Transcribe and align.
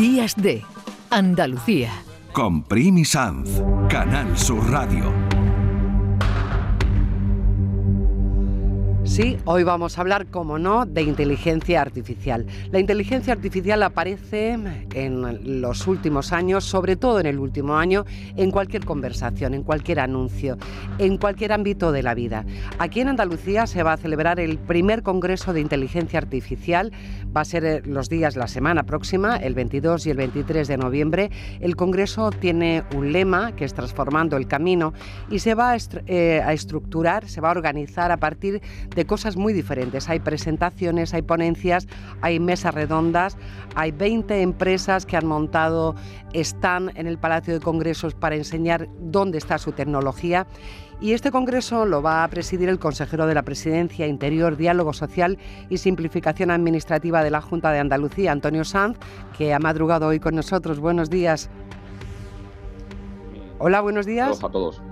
Días 0.00 0.34
de 0.34 0.62
Andalucía. 1.10 1.90
Con 2.32 2.62
Primi 2.62 3.04
Sanz, 3.04 3.60
Canal 3.90 4.38
Sur 4.38 4.70
Radio. 4.70 5.29
Sí, 9.10 9.36
hoy 9.44 9.64
vamos 9.64 9.98
a 9.98 10.02
hablar, 10.02 10.26
como 10.26 10.56
no, 10.60 10.86
de 10.86 11.02
inteligencia 11.02 11.80
artificial. 11.80 12.46
La 12.70 12.78
inteligencia 12.78 13.32
artificial 13.32 13.82
aparece 13.82 14.56
en 14.94 15.60
los 15.60 15.88
últimos 15.88 16.32
años, 16.32 16.64
sobre 16.64 16.94
todo 16.94 17.18
en 17.18 17.26
el 17.26 17.40
último 17.40 17.76
año, 17.76 18.04
en 18.36 18.52
cualquier 18.52 18.84
conversación, 18.84 19.52
en 19.54 19.64
cualquier 19.64 19.98
anuncio, 19.98 20.58
en 20.98 21.18
cualquier 21.18 21.50
ámbito 21.50 21.90
de 21.90 22.04
la 22.04 22.14
vida. 22.14 22.44
Aquí 22.78 23.00
en 23.00 23.08
Andalucía 23.08 23.66
se 23.66 23.82
va 23.82 23.94
a 23.94 23.96
celebrar 23.96 24.38
el 24.38 24.58
primer 24.58 25.02
Congreso 25.02 25.52
de 25.52 25.60
Inteligencia 25.60 26.20
Artificial. 26.20 26.92
Va 27.36 27.40
a 27.40 27.44
ser 27.44 27.64
eh, 27.64 27.82
los 27.84 28.08
días, 28.08 28.36
la 28.36 28.46
semana 28.46 28.84
próxima, 28.84 29.38
el 29.38 29.54
22 29.54 30.06
y 30.06 30.10
el 30.10 30.18
23 30.18 30.68
de 30.68 30.76
noviembre. 30.76 31.30
El 31.58 31.74
Congreso 31.74 32.30
tiene 32.30 32.84
un 32.94 33.10
lema 33.10 33.56
que 33.56 33.64
es 33.64 33.74
Transformando 33.74 34.36
el 34.36 34.46
Camino 34.46 34.94
y 35.28 35.40
se 35.40 35.56
va 35.56 35.72
a, 35.72 35.76
eh, 36.06 36.42
a 36.44 36.52
estructurar, 36.52 37.28
se 37.28 37.40
va 37.40 37.48
a 37.48 37.52
organizar 37.52 38.12
a 38.12 38.16
partir 38.16 38.62
de 38.94 38.99
de 39.00 39.06
cosas 39.06 39.38
muy 39.38 39.54
diferentes. 39.54 40.10
Hay 40.10 40.20
presentaciones, 40.20 41.14
hay 41.14 41.22
ponencias, 41.22 41.88
hay 42.20 42.38
mesas 42.38 42.74
redondas, 42.74 43.38
hay 43.74 43.92
20 43.92 44.42
empresas 44.42 45.06
que 45.06 45.16
han 45.16 45.24
montado, 45.26 45.94
están 46.34 46.92
en 46.96 47.06
el 47.06 47.16
Palacio 47.16 47.54
de 47.54 47.60
Congresos 47.60 48.14
para 48.14 48.36
enseñar 48.36 48.88
dónde 49.00 49.38
está 49.38 49.56
su 49.56 49.72
tecnología. 49.72 50.46
Y 51.00 51.14
este 51.14 51.30
congreso 51.30 51.86
lo 51.86 52.02
va 52.02 52.24
a 52.24 52.28
presidir 52.28 52.68
el 52.68 52.78
consejero 52.78 53.26
de 53.26 53.34
la 53.34 53.42
Presidencia, 53.42 54.06
Interior, 54.06 54.58
Diálogo 54.58 54.92
Social 54.92 55.38
y 55.70 55.78
Simplificación 55.78 56.50
Administrativa 56.50 57.24
de 57.24 57.30
la 57.30 57.40
Junta 57.40 57.72
de 57.72 57.78
Andalucía, 57.78 58.32
Antonio 58.32 58.64
Sanz, 58.64 58.98
que 59.38 59.54
ha 59.54 59.58
madrugado 59.58 60.08
hoy 60.08 60.20
con 60.20 60.34
nosotros. 60.34 60.78
Buenos 60.78 61.08
días. 61.08 61.48
Hola, 63.58 63.80
buenos 63.80 64.04
días. 64.04 64.36
Hola 64.40 64.48
a 64.48 64.52
todos. 64.52 64.82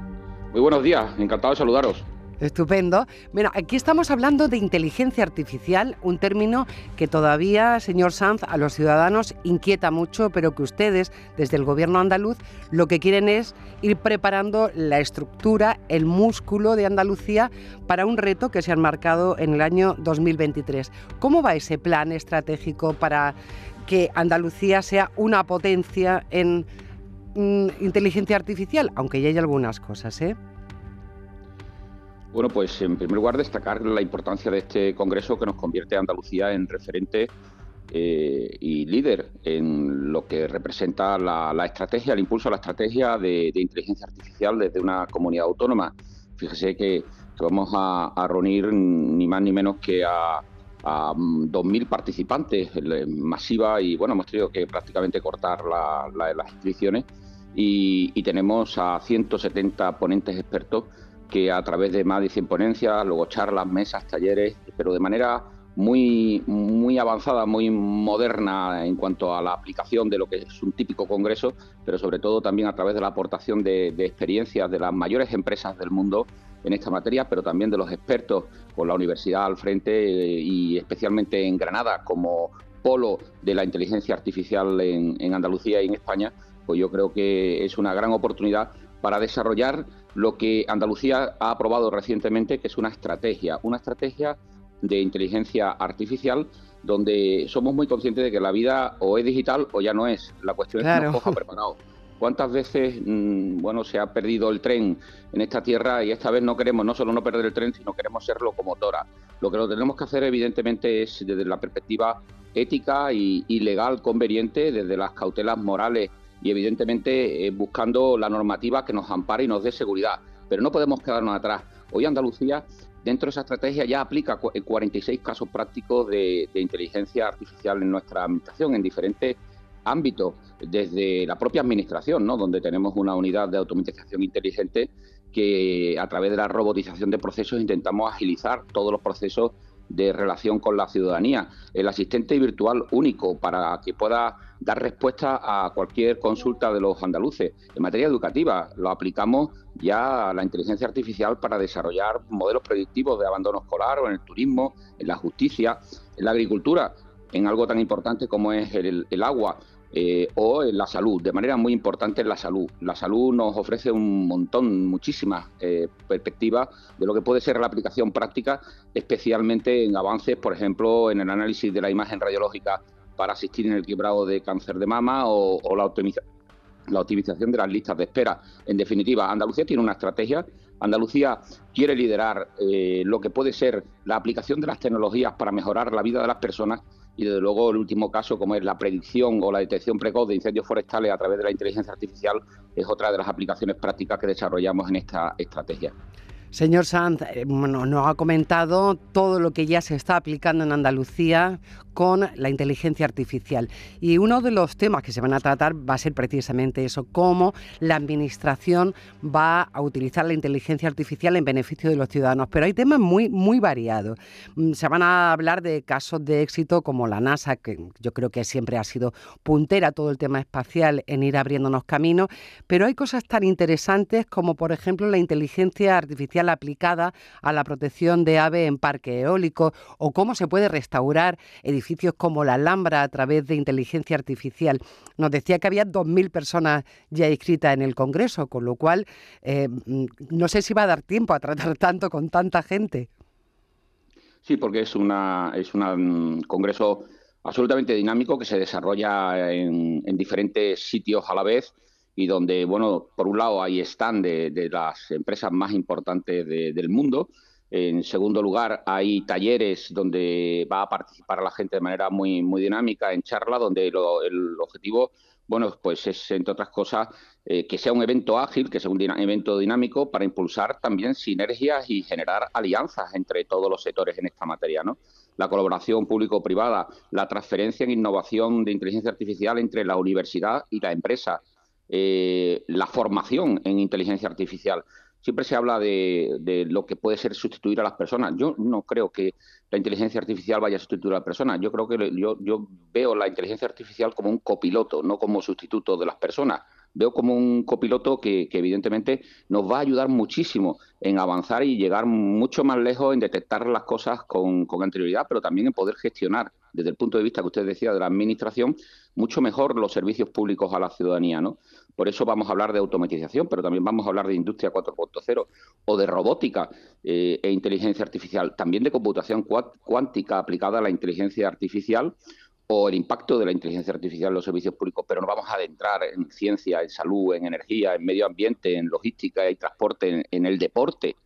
Muy 0.53 0.63
buenos 0.63 0.83
días, 0.83 1.11
encantado 1.19 1.53
de 1.53 1.59
saludaros. 1.59 2.03
Estupendo. 2.41 3.07
Bueno, 3.33 3.51
aquí 3.55 3.75
estamos 3.75 4.11
hablando 4.13 4.47
de 4.47 4.57
inteligencia 4.59 5.25
artificial, 5.25 5.97
un 6.03 6.19
término 6.19 6.67
que 6.97 7.09
todavía, 7.09 7.81
señor 7.81 8.13
Sanz, 8.13 8.43
a 8.45 8.57
los 8.57 8.75
ciudadanos 8.75 9.35
inquieta 9.43 9.91
mucho, 9.91 10.31
pero 10.31 10.55
que 10.55 10.63
ustedes, 10.63 11.11
desde 11.37 11.57
el 11.57 11.65
gobierno 11.65 11.99
andaluz, 11.99 12.39
lo 12.71 12.87
que 12.87 13.01
quieren 13.01 13.29
es 13.29 13.55
ir 13.83 13.97
preparando 13.97 14.71
la 14.75 15.01
estructura, 15.01 15.81
el 15.89 16.07
músculo 16.07 16.77
de 16.77 16.87
Andalucía 16.87 17.51
para 17.89 18.07
un 18.07 18.17
reto 18.17 18.51
que 18.51 18.63
se 18.63 18.71
han 18.71 18.81
marcado 18.81 19.37
en 19.39 19.55
el 19.55 19.61
año 19.61 19.95
2023. 19.99 20.93
¿Cómo 21.19 21.43
va 21.43 21.57
ese 21.57 21.77
plan 21.77 22.13
estratégico 22.13 22.95
para 22.95 23.35
que 23.87 24.11
Andalucía 24.15 24.83
sea 24.83 25.11
una 25.17 25.45
potencia 25.45 26.25
en 26.31 26.67
mm, 27.35 27.69
inteligencia 27.81 28.37
artificial? 28.37 28.93
Aunque 28.95 29.21
ya 29.21 29.29
hay 29.29 29.39
algunas 29.39 29.81
cosas, 29.81 30.21
¿eh? 30.21 30.37
Bueno, 32.33 32.51
pues 32.51 32.83
en 32.83 32.97
primer 32.97 33.17
lugar 33.17 33.39
destacar 33.39 33.85
la 33.85 34.03
importancia 34.03 34.51
de 34.51 34.59
este 34.59 34.95
Congreso 34.95 35.39
que 35.39 35.47
nos 35.47 35.55
convierte 35.55 35.97
a 35.97 36.01
Andalucía 36.01 36.53
en 36.53 36.69
referente 36.69 37.27
eh, 37.91 38.51
y 38.61 38.85
líder 38.85 39.31
en 39.43 40.13
lo 40.13 40.27
que 40.27 40.47
representa 40.47 41.19
la, 41.19 41.65
estrategia, 41.65 42.13
el 42.13 42.21
impulso 42.21 42.49
a 42.49 42.51
la 42.51 42.57
estrategia 42.57 43.17
de, 43.17 43.51
inteligencia 43.55 44.07
artificial 44.07 44.59
desde 44.59 44.79
una 44.79 45.07
comunidad 45.07 45.47
autónoma. 45.47 45.95
Fíjese 46.37 46.77
que, 46.77 47.03
vamos 47.41 47.71
a, 47.73 48.27
reunir 48.29 48.73
ni 48.75 49.27
más 49.27 49.41
ni 49.41 49.53
menos 49.53 49.77
que 49.77 50.05
a, 50.05 50.41
2.000 50.81 51.89
participantes, 51.89 52.71
masiva, 53.09 53.81
y 53.81 53.97
bueno, 53.97 54.15
hemos 54.15 54.27
tenido 54.27 54.49
que 54.49 54.67
prácticamente 54.67 55.21
cortar 55.21 55.61
las 56.15 56.53
inscripciones 56.53 57.05
y, 57.55 58.13
y 58.15 58.23
tenemos 58.23 58.79
a 58.79 59.01
170 59.01 59.99
ponentes 59.99 60.39
expertos 60.39 60.85
que 61.31 61.53
a 61.53 61.63
través 61.63 61.93
de 61.93 62.05
más 62.05 62.23
de 62.23 62.29
100 62.29 62.47
ponencias, 62.47 63.07
luego 63.07 63.27
charlas, 63.27 63.67
mesas, 63.67 64.07
talleres, 64.07 64.57
pero 64.77 64.93
de 64.93 65.01
manera 65.01 65.45
muy, 65.79 66.43
muy 66.47 66.99
avanzada, 66.99 67.47
muy 67.47 67.71
moderna 67.71 68.85
en 68.85 68.97
cuanto 68.97 69.33
a 69.33 69.41
la 69.41 69.53
aplicación 69.53 70.11
de 70.11 70.19
lo 70.19 70.27
que 70.27 70.39
es 70.39 70.63
un 70.63 70.73
típico 70.73 71.07
congreso, 71.07 71.55
pero 71.85 71.99
sobre 71.99 72.19
todo 72.19 72.41
también 72.41 72.67
a 72.67 72.75
través 72.75 72.97
de 72.97 73.01
la 73.01 73.07
aportación 73.07 73.63
de, 73.63 73.89
experiencias 73.99 74.69
de 74.69 74.81
las 74.81 74.93
mayores 74.93 75.33
empresas 75.33 75.79
del 75.79 75.93
mundo 75.93 76.27
en 76.65 76.73
esta 76.73 76.91
materia, 76.91 77.29
pero 77.29 77.45
también 77.45 77.71
de 77.71 77.77
los 77.77 77.93
expertos 77.93 78.47
con 78.75 78.89
la 78.89 78.95
universidad 78.95 79.47
al 79.47 79.57
frente 79.57 79.93
eh, 79.93 80.41
y 80.41 80.79
especialmente 80.79 81.47
en 81.47 81.57
Granada 81.57 82.03
como 82.03 82.51
polo 82.83 83.19
de 83.43 83.55
la 83.55 83.63
inteligencia 83.63 84.17
artificial 84.17 84.81
en, 84.81 85.17
en 85.21 85.33
Andalucía 85.33 85.81
y 85.81 85.87
en 85.87 85.95
España, 85.95 86.33
pues 86.67 86.81
yo 86.81 86.91
creo 86.91 87.13
que 87.13 87.65
es 87.65 87.79
una 87.79 87.95
gran 87.95 88.11
oportunidad 88.11 88.73
para 89.01 89.21
desarrollar 89.21 89.87
lo 90.15 90.37
que 90.37 90.65
Andalucía 90.69 91.37
ha 91.39 91.51
aprobado 91.51 91.91
recientemente, 91.91 92.59
que 92.59 92.67
es 92.67 92.79
una 92.79 92.89
estrategia, 92.89 93.59
una 93.63 93.77
estrategia 93.77 94.37
de 94.83 95.01
inteligencia 95.01 95.71
artificial 95.71 96.47
donde 96.83 97.47
somos 97.49 97.75
muy 97.75 97.87
conscientes 97.87 98.25
de 98.25 98.31
que 98.31 98.41
la 98.41 98.53
vida 98.53 98.97
o 99.01 99.19
es 99.19 99.25
digital 99.25 99.67
o 99.73 99.81
ya 99.81 99.93
no 99.93 100.07
es. 100.07 100.35
La 100.43 100.55
cuestión 100.55 100.87
es 100.87 100.95
que 100.99 101.05
nos 101.05 101.15
coja 101.15 101.33
preparado. 101.33 101.77
¿Cuántas 102.19 102.51
veces 102.51 103.01
mm, 103.05 103.59
bueno, 103.59 103.85
se 103.85 103.99
ha 103.99 104.13
perdido 104.13 104.51
el 104.51 104.61
tren 104.61 104.99
en 105.33 105.41
esta 105.41 105.63
tierra 105.63 106.03
y 106.03 106.11
esta 106.11 106.31
vez 106.31 106.43
no 106.43 106.57
queremos 106.57 106.85
no 106.85 106.95
solo 106.95 107.13
no 107.13 107.23
perder 107.23 107.47
el 107.47 107.53
tren, 107.53 107.73
sino 107.73 107.93
queremos 107.93 108.25
ser 108.25 108.41
locomotora? 108.41 109.07
Lo 109.41 109.51
que 109.51 109.57
lo 109.57 109.69
tenemos 109.69 109.97
que 109.97 110.05
hacer 110.05 110.25
evidentemente 110.25 111.03
es 111.03 111.25
desde 111.25 111.45
la 111.45 111.61
perspectiva 111.61 112.21
ética 112.55 113.13
y, 113.13 113.45
y 113.47 113.61
legal 113.61 114.03
conveniente, 114.03 114.73
desde 114.73 114.97
las 114.97 115.13
cautelas 115.13 115.59
morales 115.59 116.11
y 116.43 116.51
evidentemente 116.51 117.47
eh, 117.47 117.51
buscando 117.51 118.17
la 118.17 118.29
normativa 118.29 118.85
que 118.85 118.93
nos 118.93 119.11
ampare 119.11 119.45
y 119.45 119.49
nos 119.49 119.63
dé 119.63 119.73
seguridad. 119.73 120.21
Pero 120.49 120.63
no 120.63 120.71
podemos 120.71 121.01
quedarnos 121.01 121.35
atrás. 121.37 121.63
Hoy 121.93 122.05
Andalucía, 122.05 122.65
dentro 123.05 123.27
de 123.27 123.31
esa 123.31 123.41
estrategia, 123.43 123.85
ya 123.85 124.01
aplica 124.01 124.37
46 124.39 125.21
casos 125.21 125.49
prácticos 125.49 126.07
de, 126.09 126.49
inteligencia 126.55 127.29
artificial 127.29 127.83
en 127.83 127.91
nuestra 127.91 128.25
administración, 128.25 128.75
en 128.75 128.83
diferentes 128.83 129.37
ámbitos, 129.85 130.35
desde 130.61 131.27
la 131.27 131.39
propia 131.39 131.63
administración, 131.63 132.27
¿no? 132.27 132.37
donde 132.37 132.61
tenemos 132.61 132.93
una 132.97 133.15
unidad 133.15 133.49
de 133.49 133.59
automatización 133.59 134.23
inteligente 134.23 134.91
que 135.33 135.97
a 135.99 136.09
través 136.09 136.31
de 136.31 136.37
la 136.37 136.49
robotización 136.49 137.11
de 137.11 137.19
procesos 137.19 137.61
intentamos 137.61 138.11
agilizar 138.13 138.65
todos 138.73 138.93
los 138.93 139.01
procesos 139.01 139.53
de 139.89 140.13
relación 140.13 140.59
con 140.59 140.77
la 140.77 140.89
ciudadanía. 140.89 141.49
El 141.73 141.89
asistente 141.89 142.39
virtual 142.39 142.85
único 142.91 143.39
para 143.39 143.81
que 143.85 143.95
pueda 143.95 144.37
dar 144.61 144.81
respuesta 144.81 145.41
a 145.43 145.71
cualquier 145.71 146.19
consulta 146.19 146.73
de 146.73 146.81
los 146.81 147.03
andaluces. 147.03 147.53
En 147.75 147.83
materia 147.83 148.07
educativa, 148.07 148.71
lo 148.77 148.91
aplicamos 148.91 149.51
ya 149.75 150.31
a 150.31 150.35
la 150.35 150.43
inteligencia 150.43 150.87
artificial 150.87 151.39
para 151.39 151.59
desarrollar 151.59 152.21
modelos 152.29 152.63
predictivos 152.63 153.19
de 153.21 153.27
abandono 153.27 153.61
escolar 153.61 154.01
o 154.01 154.07
en 154.07 154.15
el 154.15 154.21
turismo, 154.21 154.75
en 154.99 155.07
la 155.07 155.17
justicia, 155.17 155.79
en 156.17 156.25
la 156.25 156.33
agricultura, 156.33 156.95
en 157.33 157.47
algo 157.47 157.67
tan 157.67 157.79
importante 157.79 158.27
como 158.27 158.53
es 158.53 158.75
el, 158.75 159.23
agua. 159.23 159.59
Eh, 159.91 160.29
o 160.35 160.63
en 160.63 160.77
la 160.77 160.87
salud, 160.87 161.23
de 161.23 161.33
manera 161.33 161.57
muy 161.57 161.73
importante 161.73 162.21
en 162.21 162.29
la 162.29 162.37
salud. 162.37 162.67
La 162.83 162.95
salud 162.95 163.35
nos 163.35 163.57
ofrece 163.57 163.91
un 163.91 164.29
montón, 164.29 164.87
muchísimas 164.87 165.47
eh, 165.61 165.89
perspectivas 166.07 166.69
de 166.99 167.07
lo 167.07 167.15
que 167.15 167.23
puede 167.23 167.41
ser 167.41 167.59
la 167.59 167.69
aplicación 167.69 168.13
práctica, 168.13 168.61
especialmente 168.93 169.85
en 169.85 169.97
avances, 169.97 170.37
por 170.37 170.53
ejemplo, 170.53 171.11
en 171.11 171.23
el 171.23 171.31
análisis 171.31 171.73
de 171.73 171.81
la 171.81 171.91
imagen 171.91 172.21
radiológica 172.21 172.83
para 173.17 173.33
asistir 173.33 173.67
en 173.67 173.73
el 173.73 173.87
quebrado 173.87 174.27
de 174.27 174.43
cáncer 174.43 174.77
de 174.79 174.87
mama 174.87 175.23
o, 175.27 175.75
la, 175.75 175.87
optimización 175.87 177.51
de 177.51 177.59
las 177.59 177.69
listas 177.69 177.97
de 177.97 178.05
espera. 178.05 178.43
En 178.67 178.77
definitiva, 178.77 179.33
Andalucía 179.33 179.65
tiene 179.65 179.83
una 179.83 179.93
estrategia. 179.93 180.45
Andalucía 180.81 181.41
quiere 181.75 181.97
liderar 181.97 182.51
eh, 182.61 183.03
lo 183.07 183.21
que 183.21 183.31
puede 183.31 183.55
ser 183.55 183.83
la 184.05 184.17
aplicación 184.17 184.61
de 184.61 184.67
las 184.67 184.79
tecnologías 184.79 185.33
para 185.33 185.51
mejorar 185.51 185.93
la 185.93 186.03
vida 186.03 186.21
de 186.21 186.27
las 186.27 186.37
personas 186.37 186.81
y 187.19 187.25
desde 187.25 187.41
luego 187.41 187.71
el 187.73 187.79
último 187.79 188.13
caso, 188.13 188.39
como 188.39 188.55
es 188.55 188.63
la 188.63 188.79
predicción 188.79 189.41
o 189.43 189.51
la 189.51 189.59
detección 189.59 189.99
precoz 189.99 190.29
de 190.29 190.37
incendios 190.37 190.65
forestales 190.65 191.11
a 191.11 191.19
través 191.19 191.39
de 191.39 191.45
la 191.45 191.51
inteligencia 191.51 191.93
artificial, 191.93 192.41
es 192.77 192.87
otra 192.89 193.11
de 193.11 193.19
las 193.19 193.27
aplicaciones 193.27 193.75
prácticas 193.75 194.21
que 194.21 194.29
desarrollamos 194.29 194.89
en 194.89 194.97
esta 194.97 195.35
estrategia. 195.37 195.93
Señor 196.51 196.87
Sanz, 196.87 197.23
eh, 197.23 197.45
nos 197.45 198.07
ha 198.07 198.15
comentado 198.15 198.97
todo 198.97 199.39
lo 199.39 199.51
que 199.51 199.67
ya 199.67 199.81
se 199.81 199.95
está 199.95 200.17
aplicando 200.17 200.65
en 200.65 200.73
Andalucía 200.73 201.61
con 201.99 202.31
la 202.37 202.49
inteligencia 202.49 203.05
artificial. 203.05 203.69
Y 204.01 204.19
uno 204.19 204.41
de 204.41 204.53
los 204.53 204.77
temas 204.77 205.03
que 205.03 205.11
se 205.11 205.21
van 205.21 205.35
a 205.35 205.41
tratar 205.41 205.75
va 205.75 205.95
a 205.95 205.99
ser 205.99 206.15
precisamente 206.15 206.85
eso, 206.85 207.09
cómo 207.11 207.55
la 207.81 207.97
Administración 207.97 208.95
va 209.25 209.63
a 209.63 209.81
utilizar 209.81 210.25
la 210.25 210.33
inteligencia 210.33 210.89
artificial 210.89 211.35
en 211.35 211.45
beneficio 211.45 211.91
de 211.91 211.97
los 211.97 212.09
ciudadanos. 212.09 212.47
Pero 212.53 212.67
hay 212.67 212.73
temas 212.73 213.01
muy, 213.01 213.29
muy 213.29 213.59
variados. 213.59 214.17
Mm, 214.55 214.75
se 214.75 214.87
van 214.87 215.03
a 215.03 215.33
hablar 215.33 215.61
de 215.61 215.83
casos 215.83 216.25
de 216.25 216.43
éxito 216.43 216.83
como 216.83 217.09
la 217.09 217.21
NASA, 217.21 217.57
que 217.57 217.77
yo 217.99 218.13
creo 218.13 218.31
que 218.31 218.45
siempre 218.45 218.79
ha 218.79 218.85
sido 218.85 219.13
puntera 219.43 219.91
todo 219.91 220.13
el 220.13 220.19
tema 220.19 220.39
espacial 220.39 221.03
en 221.09 221.25
ir 221.25 221.37
abriéndonos 221.37 221.83
caminos, 221.83 222.29
pero 222.69 222.87
hay 222.87 222.95
cosas 222.95 223.25
tan 223.25 223.43
interesantes 223.43 224.25
como, 224.25 224.55
por 224.55 224.71
ejemplo, 224.71 225.09
la 225.09 225.19
inteligencia 225.19 225.99
artificial 225.99 226.38
aplicada 226.49 227.15
a 227.43 227.53
la 227.53 227.65
protección 227.65 228.25
de 228.25 228.39
ave 228.39 228.67
en 228.67 228.79
parque 228.79 229.21
eólico 229.21 229.73
o 229.99 230.13
cómo 230.13 230.35
se 230.35 230.49
puede 230.49 230.69
restaurar 230.69 231.39
edificios 231.63 232.15
como 232.17 232.45
la 232.45 232.55
Alhambra 232.55 233.03
a 233.03 233.09
través 233.09 233.47
de 233.47 233.55
inteligencia 233.55 234.17
artificial. 234.17 234.79
Nos 235.17 235.31
decía 235.31 235.59
que 235.59 235.67
había 235.67 235.85
2.000 235.85 236.31
personas 236.31 236.85
ya 237.11 237.29
inscritas 237.29 237.75
en 237.75 237.83
el 237.83 237.95
Congreso, 237.95 238.47
con 238.47 238.65
lo 238.65 238.77
cual 238.77 239.07
eh, 239.43 239.69
mm, 239.69 240.07
no 240.31 240.49
sé 240.49 240.63
si 240.63 240.75
va 240.75 240.83
a 240.83 240.87
dar 240.87 241.03
tiempo 241.03 241.35
a 241.35 241.41
tratar 241.41 241.77
tanto 241.79 242.11
con 242.11 242.29
tanta 242.29 242.63
gente. 242.63 243.09
Sí, 244.43 244.57
porque 244.57 244.81
es 244.81 244.89
es 244.89 245.75
un 245.75 246.43
congreso 246.47 247.05
absolutamente 247.45 247.95
dinámico 247.95 248.39
que 248.39 248.45
se 248.45 248.59
desarrolla 248.59 249.53
en, 249.53 250.17
diferentes 250.17 250.89
sitios 250.89 251.25
a 251.29 251.35
la 251.35 251.43
vez 251.43 251.75
y 252.19 252.27
donde, 252.27 252.65
bueno, 252.65 253.11
por 253.15 253.29
un 253.29 253.39
lado 253.39 253.63
hay 253.63 253.79
stand 253.79 254.25
de, 254.25 254.69
las 254.73 255.09
empresas 255.13 255.53
más 255.53 255.73
importantes 255.73 256.45
del 256.45 256.89
mundo. 256.89 257.29
En 257.71 258.03
segundo 258.03 258.43
lugar, 258.43 258.83
hay 258.87 259.21
talleres 259.25 259.87
donde 259.95 260.67
va 260.71 260.83
a 260.83 260.89
participar 260.89 261.41
la 261.45 261.53
gente 261.53 261.77
de 261.77 261.81
manera 261.81 262.11
muy, 262.11 262.43
muy 262.43 262.61
dinámica 262.61 263.13
en 263.13 263.23
charla, 263.23 263.57
donde 263.57 263.87
el 263.87 263.97
objetivo 264.61 265.13
bueno, 265.49 265.79
pues 265.81 266.07
es, 266.07 266.31
entre 266.31 266.53
otras 266.53 266.69
cosas, 266.69 267.09
eh, 267.45 267.67
que 267.67 267.79
sea 267.79 267.93
un 267.93 268.03
evento 268.03 268.39
ágil, 268.39 268.69
que 268.69 268.79
sea 268.79 268.91
un 268.91 269.01
evento 269.01 269.59
dinámico 269.59 270.11
para 270.11 270.25
impulsar 270.25 270.79
también 270.79 271.15
sinergias 271.15 271.89
y 271.89 272.03
generar 272.03 272.49
alianzas 272.53 273.15
entre 273.15 273.47
todos 273.47 273.71
los 273.71 273.83
sectores 273.83 274.19
en 274.19 274.27
esta 274.27 274.45
materia, 274.45 274.83
¿no? 274.85 274.99
La 275.39 275.49
colaboración 275.49 276.07
público-privada, 276.07 276.89
la 277.13 277.27
transferencia 277.27 277.85
en 277.85 277.93
innovación 277.93 278.65
de 278.65 278.73
inteligencia 278.73 279.11
artificial 279.11 279.59
entre 279.59 279.85
la 279.87 279.97
universidad 279.97 280.65
y 280.69 280.81
la 280.81 280.93
empresa, 280.93 281.41
eh, 281.89 282.65
la 282.69 282.87
formación 282.87 283.61
en 283.65 283.79
inteligencia 283.79 284.29
artificial 284.29 284.85
siempre 285.21 285.45
se 285.45 285.57
habla 285.57 285.79
de, 285.79 286.67
lo 286.69 286.87
que 286.87 286.97
puede 286.97 287.17
ser 287.17 287.35
sustituir 287.35 287.81
a 287.81 287.83
las 287.83 287.95
personas. 287.95 288.35
Yo 288.37 288.55
no 288.59 288.83
creo 288.83 289.11
que 289.11 289.35
la 289.71 289.79
inteligencia 289.79 290.21
artificial 290.21 290.61
vaya 290.61 290.77
a 290.77 290.79
sustituir 290.79 291.13
a 291.13 291.19
las 291.19 291.25
personas. 291.25 291.61
Yo 291.61 291.73
creo 291.73 291.89
que 291.89 292.11
yo, 292.15 292.39
yo 292.41 292.67
veo 292.93 293.15
la 293.15 293.29
inteligencia 293.29 293.69
artificial 293.69 294.15
como 294.15 294.31
un 294.31 294.39
copiloto, 294.39 295.03
no 295.03 295.19
como 295.19 295.43
sustituto 295.43 295.97
de 295.97 296.07
las 296.07 296.17
personas. 296.17 296.63
Veo 296.95 297.13
como 297.13 297.35
un 297.35 297.65
copiloto 297.65 298.19
que, 298.19 298.49
evidentemente 298.51 299.23
nos 299.49 299.71
va 299.71 299.79
a 299.79 299.81
ayudar 299.81 300.09
muchísimo 300.09 300.79
en 301.01 301.19
avanzar 301.19 301.63
y 301.63 301.77
llegar 301.77 302.07
mucho 302.07 302.65
más 302.65 302.79
lejos 302.79 303.13
en 303.13 303.21
detectar 303.21 303.67
las 303.67 303.83
cosas 303.83 304.23
con, 304.25 304.67
con 304.67 304.83
anterioridad, 304.83 305.27
pero 305.29 305.41
también 305.41 305.67
en 305.67 305.73
poder 305.73 305.97
gestionar 305.97 306.51
desde 306.73 306.91
el 306.91 306.97
punto 306.97 307.19
de 307.19 307.25
vista 307.25 307.41
que 307.41 307.49
usted 307.49 307.67
decía 307.67 307.93
de 307.93 308.01
la 308.01 308.07
administración, 308.07 308.77
mucho 309.15 309.41
mejor 309.41 309.77
los 309.77 309.93
servicios 309.93 310.29
públicos 310.31 310.73
a 310.73 310.79
la 310.79 310.91
ciudadanía, 310.91 311.41
¿no? 311.41 311.59
Por 311.97 312.09
eso 312.09 312.25
vamos 312.25 312.49
a 312.49 312.53
hablar 312.53 312.73
de 312.73 312.79
automatización, 312.79 313.49
pero 313.49 313.63
también 313.63 313.83
vamos 313.85 314.07
a 314.07 314.11
hablar 314.11 314.29
de 314.29 314.35
industria 314.35 314.73
4.0 314.73 315.47
o 315.85 315.97
de 315.97 316.07
robótica 316.07 316.71
eh, 317.03 317.41
e 317.43 317.51
inteligencia 317.51 318.05
artificial, 318.05 318.55
también 318.57 318.85
de 318.85 318.93
computación 318.93 319.43
cuántica 319.43 320.39
aplicada 320.39 320.79
a 320.79 320.83
la 320.83 320.91
inteligencia 320.91 321.49
artificial 321.49 322.15
o 322.71 322.89
el 322.89 322.95
impacto 322.95 323.39
de 323.39 323.47
la 323.47 323.53
inteligencia 323.53 323.95
artificial 323.95 324.29
en 324.29 324.35
los 324.35 324.45
servicios 324.45 324.75
públicos, 324.75 325.05
pero 325.09 325.23
no 325.23 325.27
vamos 325.27 325.49
a 325.49 325.55
adentrar 325.55 326.03
en 326.05 326.31
ciencia, 326.31 326.83
en 326.83 326.91
salud, 326.91 327.35
en 327.35 327.47
energía, 327.47 327.95
en 327.95 328.05
medio 328.05 328.27
ambiente, 328.27 328.77
en 328.77 328.89
logística 328.89 329.49
y 329.51 329.57
transporte, 329.57 330.27
en, 330.31 330.47
el 330.47 330.59
deporte. 330.59 331.17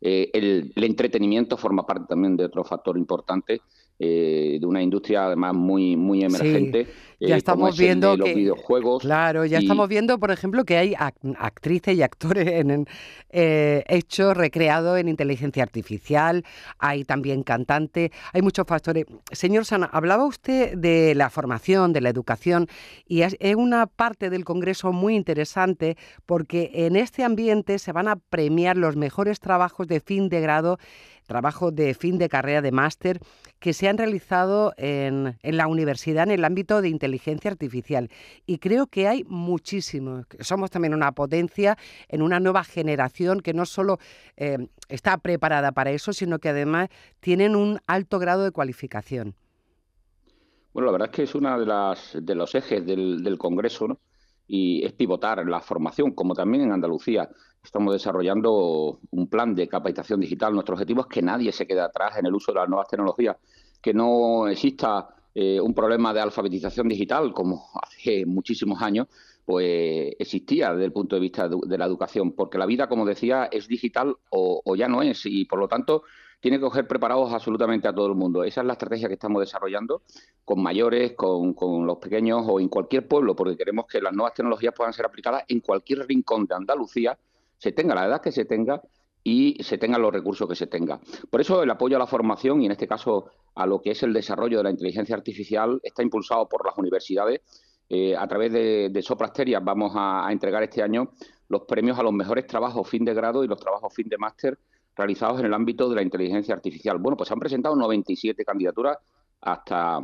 Eh, 0.00 0.30
el, 0.32 0.72
entretenimiento 0.76 1.56
forma 1.56 1.84
parte 1.84 2.06
también 2.08 2.36
de 2.36 2.44
otro 2.44 2.62
factor 2.62 2.96
importante 2.96 3.62
eh, 3.98 4.58
de 4.60 4.66
una 4.66 4.82
industria 4.82 5.26
además 5.26 5.54
muy 5.54 5.96
muy 5.96 6.24
emergente. 6.24 6.86
ya 7.20 7.34
eh, 7.34 7.38
estamos 7.38 7.78
viendo 7.78 8.16
los 8.16 8.34
videojuegos. 8.34 9.02
Claro, 9.02 9.44
ya 9.44 9.58
estamos 9.58 9.88
viendo, 9.88 10.18
por 10.18 10.32
ejemplo, 10.32 10.64
que 10.64 10.76
hay 10.76 10.94
actrices 10.96 11.96
y 11.96 12.02
actores 12.02 12.48
en, 12.48 12.86
eh, 13.30 13.84
hechos 13.86 14.36
recreados 14.36 14.98
en 14.98 15.08
inteligencia 15.08 15.62
artificial. 15.62 16.44
Hay 16.78 17.04
también 17.04 17.44
cantantes. 17.44 18.10
Hay 18.32 18.42
muchos 18.42 18.66
factores. 18.66 19.04
Señor 19.30 19.66
Sana, 19.66 19.88
hablaba 19.92 20.24
usted 20.24 20.76
de 20.76 21.14
la 21.14 21.30
formación, 21.30 21.92
de 21.92 22.00
la 22.00 22.08
educación, 22.08 22.66
y 23.06 23.22
es 23.22 23.36
una 23.56 23.86
parte 23.86 24.30
del 24.30 24.44
Congreso 24.44 24.92
muy 24.92 25.14
interesante 25.14 25.96
porque 26.26 26.70
en 26.74 26.96
este 26.96 27.22
ambiente 27.22 27.78
se 27.78 27.92
van 27.92 28.08
a 28.08 28.16
premiar 28.16 28.76
los 28.76 28.96
mejores 28.96 29.38
trabajos 29.38 29.86
de 29.86 30.00
fin 30.00 30.28
de 30.28 30.40
grado 30.40 30.78
trabajo 31.26 31.70
de 31.70 31.94
fin 31.94 32.18
de 32.18 32.28
carrera 32.28 32.62
de 32.62 32.72
máster 32.72 33.20
que 33.58 33.72
se 33.72 33.88
han 33.88 33.98
realizado 33.98 34.72
en, 34.76 35.38
la 35.42 35.66
universidad 35.66 36.24
en 36.24 36.32
el 36.32 36.44
ámbito 36.44 36.82
de 36.82 36.88
inteligencia 36.88 37.50
artificial. 37.50 38.10
Y 38.46 38.58
creo 38.58 38.86
que 38.86 39.08
hay 39.08 39.24
muchísimos. 39.24 40.26
Somos 40.40 40.70
también 40.70 40.94
una 40.94 41.12
potencia 41.12 41.76
en 42.08 42.22
una 42.22 42.40
nueva 42.40 42.64
generación 42.64 43.40
que 43.40 43.54
no 43.54 43.66
solo 43.66 43.98
eh, 44.36 44.58
está 44.88 45.18
preparada 45.18 45.72
para 45.72 45.90
eso, 45.90 46.12
sino 46.12 46.38
que 46.38 46.48
además 46.48 46.88
tienen 47.20 47.56
un 47.56 47.78
alto 47.86 48.18
grado 48.18 48.44
de 48.44 48.50
cualificación. 48.50 49.34
Bueno, 50.72 50.86
la 50.86 50.92
verdad 50.92 51.08
es 51.10 51.16
que 51.16 51.22
es 51.24 51.34
uno 51.34 51.58
de, 51.58 51.66
las, 51.66 52.16
de 52.20 52.34
los 52.34 52.54
ejes 52.54 52.84
del, 52.84 53.22
del 53.22 53.36
Congreso, 53.36 53.88
¿no? 53.88 53.98
y 54.46 54.84
es 54.84 54.92
pivotar 54.92 55.46
la 55.46 55.60
formación, 55.60 56.12
como 56.12 56.34
también 56.34 56.64
en 56.64 56.72
Andalucía. 56.72 57.28
Estamos 57.62 57.94
desarrollando 57.94 59.00
un 59.10 59.28
plan 59.28 59.54
de 59.54 59.68
capacitación 59.68 60.20
digital. 60.20 60.52
Nuestro 60.52 60.74
objetivo 60.74 61.02
es 61.02 61.06
que 61.06 61.22
nadie 61.22 61.52
se 61.52 61.66
quede 61.66 61.80
atrás 61.80 62.18
en 62.18 62.26
el 62.26 62.34
uso 62.34 62.52
de 62.52 62.58
las 62.58 62.68
nuevas 62.68 62.88
tecnologías, 62.88 63.36
que 63.80 63.94
no 63.94 64.48
exista 64.48 65.14
eh, 65.34 65.60
un 65.60 65.72
problema 65.72 66.12
de 66.12 66.20
alfabetización 66.20 66.88
digital 66.88 67.32
como 67.32 67.68
hace 67.80 68.26
muchísimos 68.26 68.82
años, 68.82 69.06
pues 69.44 70.14
existía 70.18 70.72
desde 70.72 70.86
el 70.86 70.92
punto 70.92 71.16
de 71.16 71.20
vista 71.20 71.48
de, 71.48 71.78
la 71.78 71.86
educación, 71.86 72.32
porque 72.32 72.58
la 72.58 72.66
vida, 72.66 72.88
como 72.88 73.04
decía, 73.04 73.48
es 73.50 73.68
digital 73.68 74.16
o, 74.30 74.60
o 74.64 74.76
ya 74.76 74.88
no 74.88 75.02
es, 75.02 75.26
y 75.26 75.44
por 75.44 75.58
lo 75.58 75.68
tanto 75.68 76.02
tiene 76.42 76.58
que 76.58 76.64
coger 76.64 76.88
preparados 76.88 77.32
absolutamente 77.32 77.86
a 77.86 77.94
todo 77.94 78.08
el 78.08 78.16
mundo. 78.16 78.42
Esa 78.42 78.62
es 78.62 78.66
la 78.66 78.72
estrategia 78.72 79.06
que 79.06 79.14
estamos 79.14 79.40
desarrollando 79.40 80.02
con 80.44 80.60
mayores, 80.60 81.12
con, 81.12 81.54
los 81.86 81.98
pequeños 81.98 82.44
o 82.48 82.58
en 82.58 82.68
cualquier 82.68 83.06
pueblo, 83.06 83.36
porque 83.36 83.56
queremos 83.56 83.86
que 83.86 84.00
las 84.00 84.12
nuevas 84.12 84.34
tecnologías 84.34 84.74
puedan 84.76 84.92
ser 84.92 85.06
aplicadas 85.06 85.44
en 85.46 85.60
cualquier 85.60 86.04
rincón 86.04 86.46
de 86.46 86.56
Andalucía, 86.56 87.16
se 87.62 87.70
tenga 87.70 87.94
la 87.94 88.06
edad 88.06 88.20
que 88.20 88.32
se 88.32 88.44
tenga 88.44 88.82
y 89.22 89.62
se 89.62 89.78
tengan 89.78 90.02
los 90.02 90.12
recursos 90.12 90.48
que 90.48 90.56
se 90.56 90.66
tenga. 90.66 90.98
Por 91.30 91.40
eso 91.40 91.62
el 91.62 91.70
apoyo 91.70 91.94
a 91.94 92.00
la 92.00 92.08
formación 92.08 92.60
y 92.60 92.66
en 92.66 92.72
este 92.72 92.88
caso 92.88 93.26
a 93.54 93.66
lo 93.66 93.80
que 93.80 93.92
es 93.92 94.02
el 94.02 94.12
desarrollo 94.12 94.58
de 94.58 94.64
la 94.64 94.70
inteligencia 94.70 95.14
artificial 95.14 95.78
está 95.84 96.02
impulsado 96.02 96.48
por 96.48 96.66
las 96.66 96.76
universidades. 96.76 97.40
Eh, 97.88 98.16
a 98.16 98.26
través 98.26 98.52
de, 98.52 98.88
de 98.90 99.60
vamos 99.62 99.92
a 99.94 100.26
entregar 100.32 100.64
este 100.64 100.82
año 100.82 101.12
los 101.48 101.62
premios 101.62 101.96
a 102.00 102.02
los 102.02 102.12
mejores 102.12 102.48
trabajos 102.48 102.88
fin 102.88 103.04
de 103.04 103.14
grado 103.14 103.44
y 103.44 103.46
los 103.46 103.60
trabajos 103.60 103.94
fin 103.94 104.08
de 104.08 104.18
máster 104.18 104.58
realizados 104.96 105.38
en 105.38 105.46
el 105.46 105.54
ámbito 105.54 105.88
de 105.88 105.94
la 105.94 106.02
inteligencia 106.02 106.56
artificial. 106.56 106.98
Bueno, 106.98 107.16
pues 107.16 107.28
se 107.28 107.34
han 107.34 107.40
presentado 107.40 107.76
97 107.76 108.44
candidaturas 108.44 108.98
hasta 109.40 110.00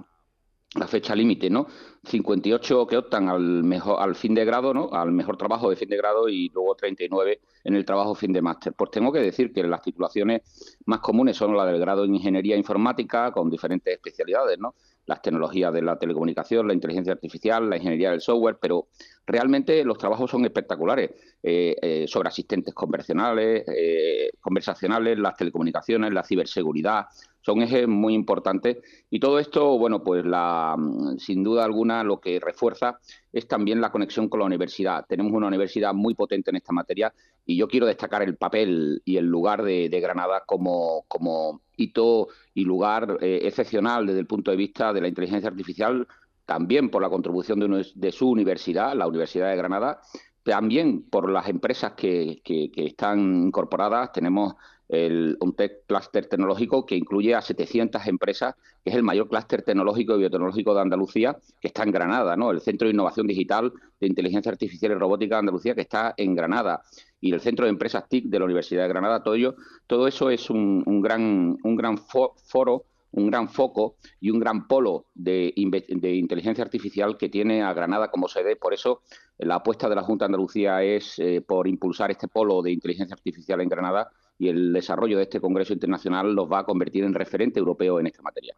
la 0.75 0.87
fecha 0.87 1.15
límite, 1.15 1.49
¿no? 1.49 1.67
58 2.05 2.87
que 2.87 2.97
optan 2.97 3.29
al 3.29 3.65
mejor 3.65 4.01
al 4.01 4.15
fin 4.15 4.35
de 4.35 4.45
grado, 4.45 4.75
¿no? 4.75 4.91
Al 4.93 5.13
mejor 5.13 5.39
trabajo 5.39 5.71
de 5.71 5.77
fin 5.77 5.89
de 5.89 5.97
grado 5.97 6.29
y 6.29 6.51
luego 6.51 6.75
39 6.75 7.41
en 7.65 7.75
el 7.75 7.85
trabajo 7.85 8.15
fin 8.15 8.33
de 8.33 8.43
máster. 8.43 8.75
Pues 8.75 8.91
tengo 8.91 9.11
que 9.11 9.21
decir 9.21 9.53
que 9.53 9.63
las 9.63 9.81
titulaciones 9.81 10.43
más 10.85 11.01
comunes 11.01 11.37
son 11.37 11.57
la 11.57 11.65
del 11.65 11.81
grado 11.81 12.05
en 12.05 12.15
ingeniería 12.15 12.57
informática 12.57 13.33
con 13.33 13.49
diferentes 13.49 13.95
especialidades, 13.95 14.59
¿no? 14.59 14.75
Las 15.07 15.23
tecnologías 15.23 15.73
de 15.73 15.81
la 15.81 15.99
telecomunicación, 15.99 16.69
la 16.69 16.75
inteligencia 16.75 17.15
artificial, 17.15 17.71
la 17.71 17.77
ingeniería 17.77 18.11
del 18.11 18.21
software, 18.21 18.59
pero 18.61 18.89
realmente 19.27 19.83
los 19.85 19.97
trabajos 19.97 20.31
son 20.31 20.45
espectaculares 20.45 21.11
eh, 21.43 21.77
eh, 21.81 22.05
sobre 22.07 22.29
asistentes 22.29 22.75
conversacionales, 22.75 23.65
eh, 23.69 24.31
conversacionales, 24.39 25.19
las 25.19 25.35
telecomunicaciones, 25.35 26.13
la 26.13 26.23
ciberseguridad, 26.23 27.07
son 27.41 27.63
ejes 27.63 27.89
muy 27.89 28.15
importantes 28.15 28.79
y 29.11 29.21
todo 29.21 29.39
esto, 29.39 29.79
bueno, 29.79 30.03
pues 30.03 30.25
la, 30.25 30.75
mm, 30.77 31.19
sin 31.19 31.43
duda 31.43 31.65
alguna 31.65 32.05
lo 32.05 32.21
que 32.21 32.41
refuerza 32.41 32.99
es 33.33 33.47
también 33.47 33.81
la 33.81 33.91
conexión 33.91 34.29
con 34.29 34.41
la 34.41 34.47
universidad. 34.47 35.07
Tenemos 35.09 35.33
una 35.33 35.47
universidad 35.47 35.95
muy 35.95 36.15
potente 36.15 36.51
en 36.51 36.57
esta 36.57 36.73
materia 36.73 37.13
y 37.47 37.57
yo 37.57 37.69
quiero 37.69 37.87
destacar 37.87 38.23
el 38.23 38.37
papel 38.37 39.01
y 39.05 39.17
el 39.17 39.27
lugar 39.27 39.63
de, 39.63 39.89
Granada 40.01 40.43
como, 40.47 41.05
como 41.09 41.63
hito 41.77 42.29
y 42.55 42.65
lugar 42.65 43.19
eh, 43.21 43.41
excepcional 43.45 44.07
desde 44.07 44.21
el 44.21 44.27
punto 44.27 44.51
de 44.51 44.57
vista 44.57 44.93
de 44.93 45.01
la 45.01 45.09
inteligencia 45.09 45.49
artificial, 45.49 46.07
también 46.45 46.91
por 46.91 47.03
la 47.03 47.09
contribución 47.09 47.61
de, 47.95 48.13
su 48.13 48.29
universidad, 48.29 48.95
la 48.95 49.07
Universidad 49.07 49.51
de 49.51 49.57
Granada, 49.57 50.01
también 50.43 51.03
por 51.03 51.31
las 51.31 51.49
empresas 51.49 51.93
que, 51.93 52.41
que 52.43 52.71
están 52.75 53.47
incorporadas. 53.47 54.13
Tenemos 54.13 54.55
el, 54.89 55.37
un 55.41 55.55
tech 55.55 55.85
cluster 55.87 56.27
tecnológico 56.27 56.87
que 56.87 56.97
incluye 56.97 57.35
a 57.35 57.43
700 57.43 58.07
empresas, 58.07 58.55
que 58.83 58.91
es 58.91 58.97
el 58.97 59.03
mayor 59.03 59.29
clúster 59.29 59.63
tecnológico 59.63 60.15
y 60.15 60.19
biotecnológico 60.21 60.75
de 60.75 60.81
Andalucía, 60.81 61.37
que 61.61 61.69
está 61.69 61.83
en 61.83 61.93
Granada, 61.93 62.37
¿no? 62.37 62.51
El 62.51 62.61
Centro 62.61 62.89
de 62.89 62.95
Innovación 62.95 63.27
Digital 63.27 63.73
de 64.01 64.07
Inteligencia 64.07 64.51
Artificial 64.51 64.93
y 64.93 64.95
Robótica 64.95 65.37
de 65.37 65.41
Andalucía, 65.41 65.75
que 65.75 65.83
está 65.83 66.15
en 66.17 66.35
Granada, 66.35 66.83
y 67.21 67.33
el 67.33 67.41
Centro 67.41 67.67
de 67.67 67.71
Empresas 67.71 68.09
TIC 68.09 68.27
de 68.27 68.39
la 68.39 68.45
Universidad 68.47 68.83
de 68.83 68.89
Granada, 68.89 69.23
todo 69.23 69.35
ello, 69.35 69.57
todo 69.87 70.07
eso 70.07 70.31
es 70.31 70.49
un, 70.51 70.83
gran, 71.03 71.57
un 71.63 71.77
gran 71.77 71.99
foro 71.99 72.85
un 73.11 73.31
gran 73.31 73.49
foco 73.49 73.97
y 74.21 74.31
un 74.31 74.39
gran 74.39 74.69
polo 74.69 75.07
de, 75.15 75.55
de, 75.57 76.15
inteligencia 76.15 76.63
artificial 76.63 77.17
que 77.17 77.31
tiene 77.31 77.63
a 77.63 77.73
Granada 77.73 78.11
como 78.11 78.29
sede. 78.29 78.55
Por 78.55 78.75
eso 78.75 79.01
la 79.39 79.57
apuesta 79.57 79.89
de 79.89 79.95
la 79.95 80.03
Junta 80.03 80.25
de 80.25 80.27
Andalucía 80.27 80.83
es 80.83 81.19
eh, 81.19 81.41
por 81.41 81.67
impulsar 81.67 82.11
este 82.11 82.29
polo 82.29 82.61
de 82.61 82.71
inteligencia 82.71 83.15
artificial 83.15 83.63
en 83.63 83.71
Granada 83.71 84.11
y 84.39 84.49
el 84.49 84.73
desarrollo 84.73 85.17
de 85.17 85.25
este 85.25 85.41
Congreso 85.41 85.73
Internacional 85.73 86.33
los 86.33 86.51
va 86.51 86.61
a 86.61 86.65
convertir 86.65 87.05
en 87.05 87.15
referente 87.15 87.59
europeo 87.59 88.01
en 88.01 88.07
esta 88.07 88.23
materia. 88.23 88.55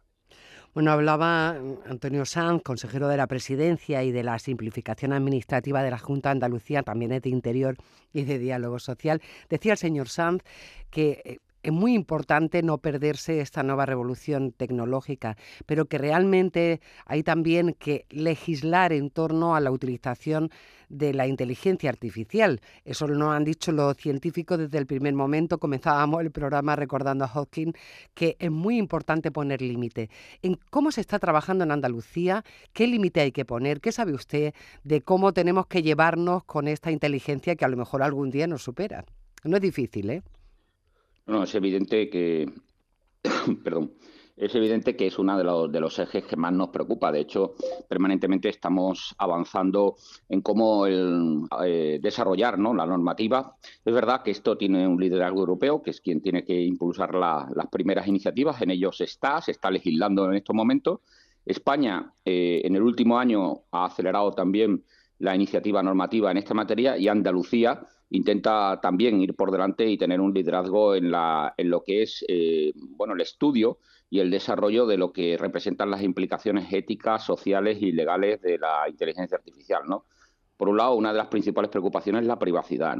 Bueno, 0.73 0.91
hablaba 0.91 1.57
Antonio 1.85 2.23
Sanz, 2.23 2.63
consejero 2.63 3.09
de 3.09 3.17
la 3.17 3.27
Presidencia 3.27 4.03
y 4.03 4.13
de 4.13 4.23
la 4.23 4.39
simplificación 4.39 5.11
administrativa 5.11 5.83
de 5.83 5.91
la 5.91 5.97
Junta 5.97 6.29
de 6.29 6.33
Andalucía, 6.33 6.81
también 6.81 7.11
es 7.11 7.23
de 7.23 7.29
Interior 7.29 7.75
y 8.13 8.23
de 8.23 8.39
Diálogo 8.39 8.79
Social. 8.79 9.21
Decía 9.49 9.73
el 9.73 9.77
señor 9.77 10.07
Sanz 10.07 10.43
que 10.89 11.21
eh, 11.25 11.39
es 11.63 11.71
muy 11.71 11.93
importante 11.93 12.63
no 12.63 12.79
perderse 12.79 13.41
esta 13.41 13.63
nueva 13.63 13.85
revolución 13.85 14.51
tecnológica, 14.51 15.37
pero 15.65 15.85
que 15.85 15.97
realmente 15.97 16.81
hay 17.05 17.23
también 17.23 17.75
que 17.77 18.05
legislar 18.09 18.93
en 18.93 19.09
torno 19.09 19.55
a 19.55 19.59
la 19.59 19.71
utilización 19.71 20.49
de 20.89 21.13
la 21.13 21.25
inteligencia 21.25 21.89
artificial. 21.89 22.59
Eso 22.83 23.07
lo 23.07 23.31
han 23.31 23.45
dicho 23.45 23.71
los 23.71 23.95
científicos 23.95 24.57
desde 24.57 24.77
el 24.77 24.85
primer 24.85 25.13
momento. 25.13 25.57
Comenzábamos 25.57 26.21
el 26.21 26.31
programa 26.31 26.75
recordando 26.75 27.25
a 27.25 27.27
Hawking 27.29 27.73
que 28.13 28.35
es 28.39 28.51
muy 28.51 28.77
importante 28.77 29.31
poner 29.31 29.61
límite. 29.61 30.09
En 30.41 30.59
cómo 30.69 30.91
se 30.91 31.01
está 31.01 31.17
trabajando 31.19 31.63
en 31.63 31.71
Andalucía, 31.71 32.43
qué 32.73 32.87
límite 32.87 33.21
hay 33.21 33.31
que 33.31 33.45
poner, 33.45 33.79
qué 33.79 33.91
sabe 33.91 34.13
usted 34.13 34.53
de 34.83 35.01
cómo 35.01 35.33
tenemos 35.33 35.67
que 35.67 35.81
llevarnos 35.81 36.43
con 36.43 36.67
esta 36.67 36.91
inteligencia 36.91 37.55
que 37.55 37.65
a 37.65 37.69
lo 37.69 37.77
mejor 37.77 38.03
algún 38.03 38.29
día 38.29 38.47
nos 38.47 38.63
supera. 38.63 39.05
No 39.43 39.55
es 39.55 39.61
difícil, 39.61 40.09
¿eh? 40.09 40.23
No, 41.27 41.43
es 41.43 41.55
evidente 41.55 42.09
que, 42.09 42.51
perdón, 43.63 43.93
es 44.41 44.55
evidente 44.55 44.95
que 44.95 45.05
es 45.05 45.19
uno 45.19 45.37
de 45.69 45.79
los, 45.79 45.99
ejes 45.99 46.25
que 46.25 46.35
más 46.35 46.51
nos 46.51 46.69
preocupa. 46.69 47.11
De 47.11 47.19
hecho, 47.19 47.53
permanentemente 47.87 48.49
estamos 48.49 49.13
avanzando 49.19 49.97
en 50.29 50.41
cómo 50.41 50.87
eh, 50.87 51.99
desarrollar 52.01 52.57
la 52.57 52.85
normativa. 52.87 53.55
Es 53.85 53.93
verdad 53.93 54.23
que 54.23 54.31
esto 54.31 54.57
tiene 54.57 54.87
un 54.87 54.99
liderazgo 54.99 55.41
europeo, 55.41 55.83
que 55.83 55.91
es 55.91 56.01
quien 56.01 56.21
tiene 56.21 56.43
que 56.43 56.59
impulsar 56.59 57.13
las 57.13 57.67
primeras 57.71 58.07
iniciativas. 58.07 58.59
En 58.63 58.71
ellos 58.71 58.99
está, 59.01 59.39
se 59.41 59.51
está 59.51 59.69
legislando 59.69 60.25
en 60.25 60.33
estos 60.33 60.55
momentos. 60.55 61.01
España, 61.45 62.11
eh, 62.25 62.61
en 62.63 62.75
el 62.75 62.81
último 62.81 63.19
año, 63.19 63.61
ha 63.71 63.85
acelerado 63.85 64.31
también 64.31 64.83
la 65.21 65.35
iniciativa 65.35 65.83
normativa 65.83 66.31
en 66.31 66.37
esta 66.37 66.55
materia 66.55 66.97
y 66.97 67.07
Andalucía 67.07 67.79
intenta 68.09 68.79
también 68.81 69.21
ir 69.21 69.35
por 69.35 69.51
delante 69.51 69.87
y 69.87 69.97
tener 69.97 70.19
un 70.19 70.33
liderazgo 70.33 70.95
en, 70.95 71.11
lo 71.11 71.83
que 71.83 72.01
es 72.01 72.25
eh, 72.27 72.73
bueno, 72.75 73.13
el 73.13 73.21
estudio 73.21 73.77
y 74.09 74.19
el 74.19 74.31
desarrollo 74.31 74.85
de 74.87 74.97
lo 74.97 75.13
que 75.13 75.37
representan 75.37 75.91
las 75.91 76.01
implicaciones 76.01 76.73
éticas, 76.73 77.23
sociales 77.23 77.77
y 77.81 77.91
legales 77.91 78.41
de 78.41 78.57
la 78.57 78.89
inteligencia 78.89 79.37
artificial. 79.37 79.83
Por 80.57 80.69
un 80.69 80.77
lado, 80.77 80.95
una 80.95 81.11
de 81.11 81.19
las 81.19 81.27
principales 81.27 81.69
preocupaciones 81.69 82.23
es 82.23 82.27
la 82.27 82.39
privacidad. 82.39 82.97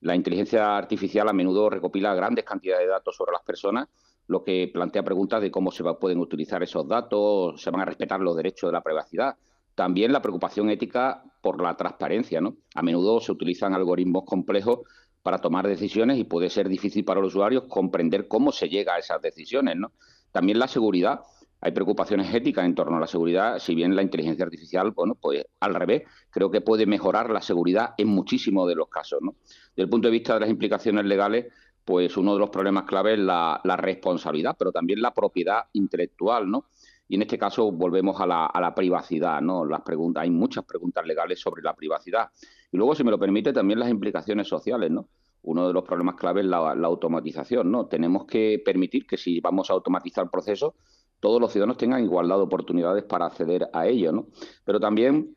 La 0.00 0.14
inteligencia 0.16 0.76
artificial 0.76 1.28
a 1.28 1.32
menudo 1.32 1.70
recopila 1.70 2.14
grandes 2.14 2.44
cantidades 2.44 2.86
de 2.86 2.92
datos 2.92 3.16
sobre 3.16 3.32
las 3.32 3.42
personas, 3.42 3.88
lo 4.26 4.42
que 4.42 4.70
plantea 4.74 5.04
preguntas 5.04 5.40
de 5.40 5.50
cómo 5.50 5.70
se 5.70 5.84
pueden 5.94 6.18
utilizar 6.18 6.62
esos 6.62 6.86
datos, 6.86 7.62
se 7.62 7.70
van 7.70 7.80
a 7.80 7.84
respetar 7.86 8.20
los 8.20 8.36
derechos 8.36 8.68
de 8.68 8.72
la 8.72 8.82
privacidad 8.82 9.36
también 9.74 10.12
la 10.12 10.22
preocupación 10.22 10.70
ética 10.70 11.24
por 11.40 11.62
la 11.62 11.76
transparencia. 11.76 12.40
¿no? 12.40 12.56
A 12.74 12.82
menudo 12.82 13.20
se 13.20 13.32
utilizan 13.32 13.74
algoritmos 13.74 14.24
complejos 14.24 14.80
para 15.22 15.38
tomar 15.38 15.66
decisiones 15.66 16.18
y 16.18 16.24
puede 16.24 16.50
ser 16.50 16.68
difícil 16.68 17.04
para 17.04 17.20
los 17.20 17.34
usuarios 17.34 17.64
comprender 17.68 18.28
cómo 18.28 18.52
se 18.52 18.68
llega 18.68 18.94
a 18.94 18.98
esas 18.98 19.20
decisiones. 19.20 19.76
¿no? 19.76 19.92
También 20.32 20.58
la 20.58 20.68
seguridad. 20.68 21.20
Hay 21.60 21.72
preocupaciones 21.72 22.32
éticas 22.34 22.66
en 22.66 22.74
torno 22.74 22.98
a 22.98 23.00
la 23.00 23.06
seguridad, 23.06 23.58
si 23.58 23.74
bien 23.74 23.96
la 23.96 24.02
inteligencia 24.02 24.44
artificial, 24.44 24.90
bueno, 24.90 25.14
pues 25.14 25.46
al 25.60 25.74
revés, 25.74 26.02
creo 26.28 26.50
que 26.50 26.60
puede 26.60 26.84
mejorar 26.84 27.30
la 27.30 27.40
seguridad 27.40 27.94
en 27.96 28.08
muchísimos 28.08 28.68
de 28.68 28.74
los 28.74 28.88
casos. 28.88 29.20
¿no? 29.22 29.36
Desde 29.70 29.84
el 29.84 29.88
punto 29.88 30.08
de 30.08 30.12
vista 30.12 30.34
de 30.34 30.40
las 30.40 30.50
implicaciones 30.50 31.06
legales, 31.06 31.46
pues 31.84 32.16
uno 32.16 32.34
de 32.34 32.40
los 32.40 32.50
problemas 32.50 32.84
clave 32.84 33.14
es 33.14 33.18
la, 33.18 33.60
la 33.64 33.76
responsabilidad, 33.76 34.56
pero 34.58 34.72
también 34.72 35.00
la 35.00 35.14
propiedad 35.14 35.64
intelectual, 35.72 36.50
¿no? 36.50 36.66
Y 37.08 37.16
en 37.16 37.22
este 37.22 37.38
caso 37.38 37.70
volvemos 37.70 38.20
a 38.20 38.26
la, 38.26 38.74
privacidad, 38.74 39.40
¿no? 39.40 39.64
Las 39.64 39.82
preguntas, 39.82 40.22
hay 40.22 40.30
muchas 40.30 40.64
preguntas 40.64 41.06
legales 41.06 41.40
sobre 41.40 41.62
la 41.62 41.74
privacidad. 41.74 42.30
Y 42.72 42.76
luego, 42.76 42.94
si 42.94 43.04
me 43.04 43.10
lo 43.10 43.18
permite, 43.18 43.52
también 43.52 43.78
las 43.78 43.90
implicaciones 43.90 44.48
sociales, 44.48 44.90
¿no? 44.90 45.08
Uno 45.42 45.66
de 45.66 45.74
los 45.74 45.84
problemas 45.84 46.14
clave 46.14 46.40
es 46.40 46.46
la, 46.46 46.70
automatización, 46.70 47.70
¿no? 47.70 47.86
Tenemos 47.86 48.24
que 48.24 48.62
permitir 48.64 49.06
que 49.06 49.18
si 49.18 49.40
vamos 49.40 49.70
a 49.70 49.74
automatizar 49.74 50.30
procesos, 50.30 50.72
todos 51.20 51.40
los 51.40 51.52
ciudadanos 51.52 51.76
tengan 51.76 52.02
igualdad 52.02 52.36
de 52.36 52.42
oportunidades 52.42 53.04
para 53.04 53.26
acceder 53.26 53.68
a 53.72 53.86
ello, 53.86 54.10
¿no? 54.12 54.28
Pero 54.64 54.80
también 54.80 55.36